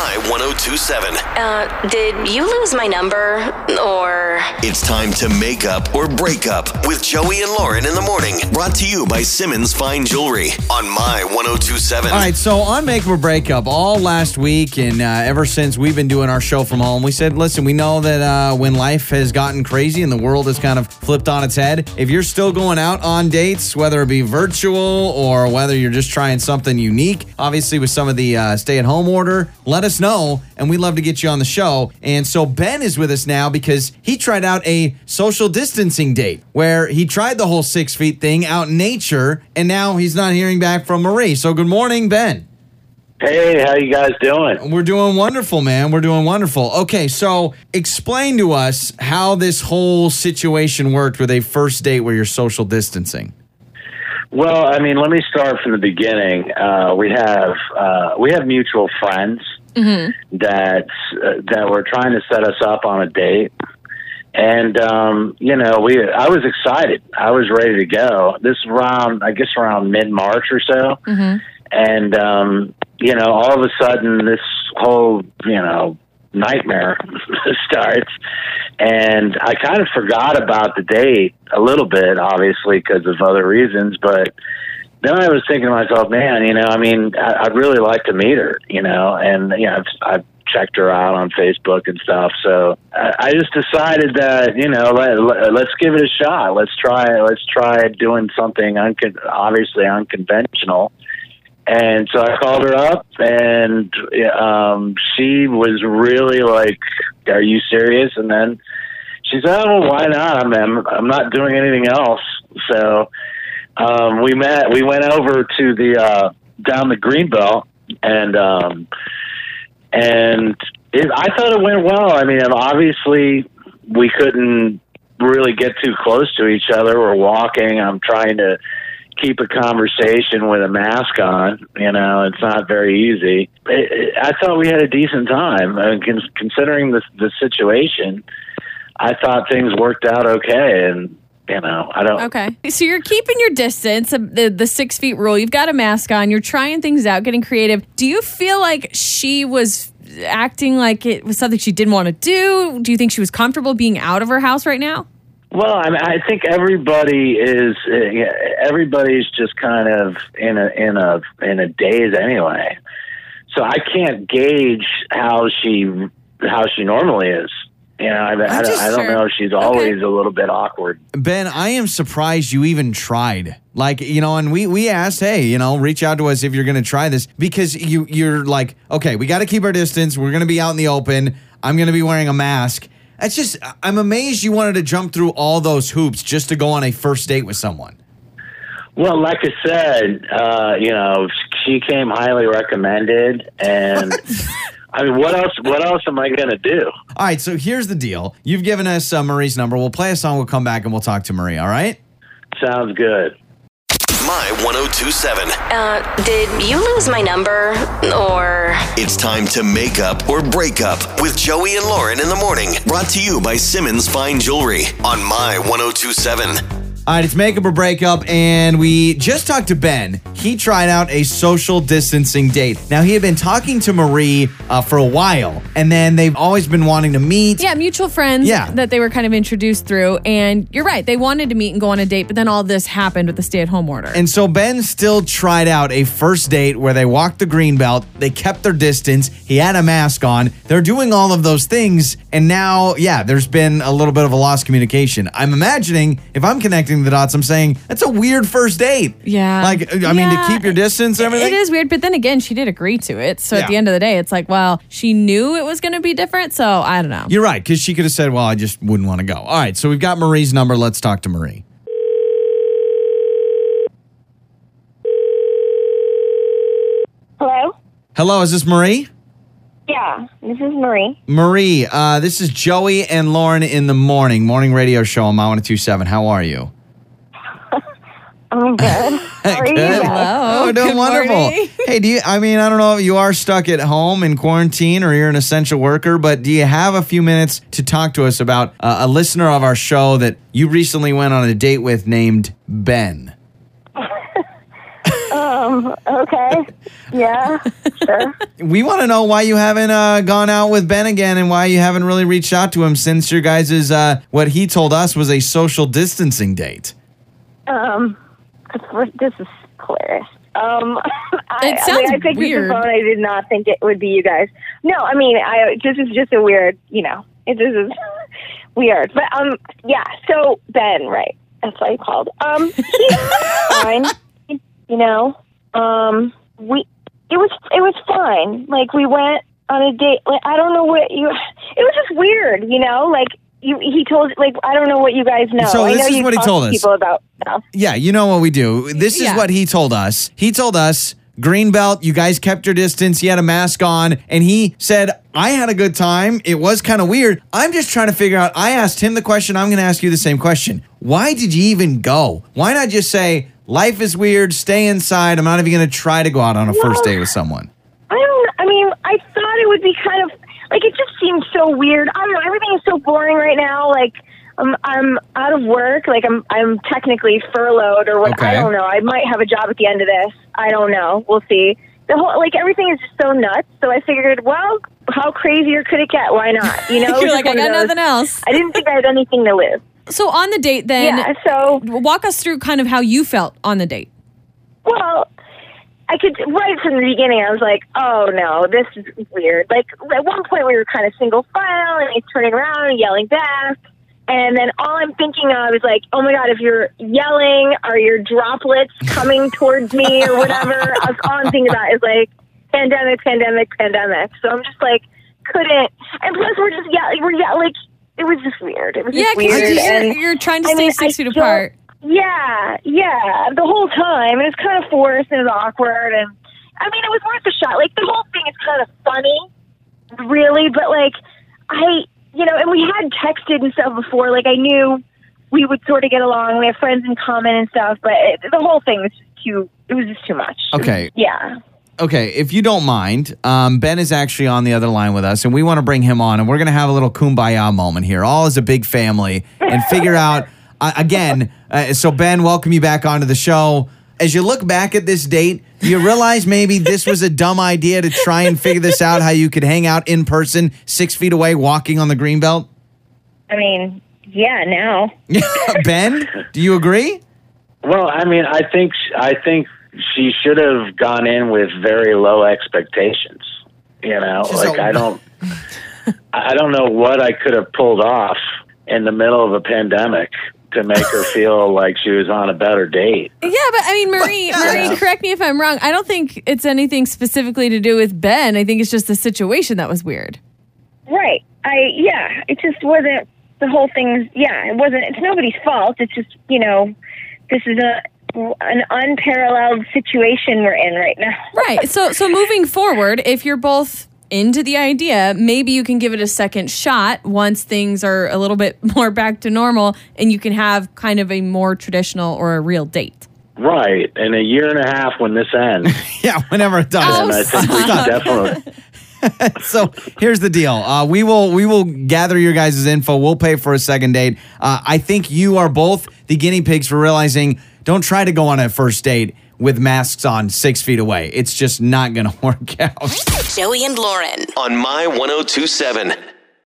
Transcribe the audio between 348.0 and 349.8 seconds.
to figure out. I asked him the question. I'm going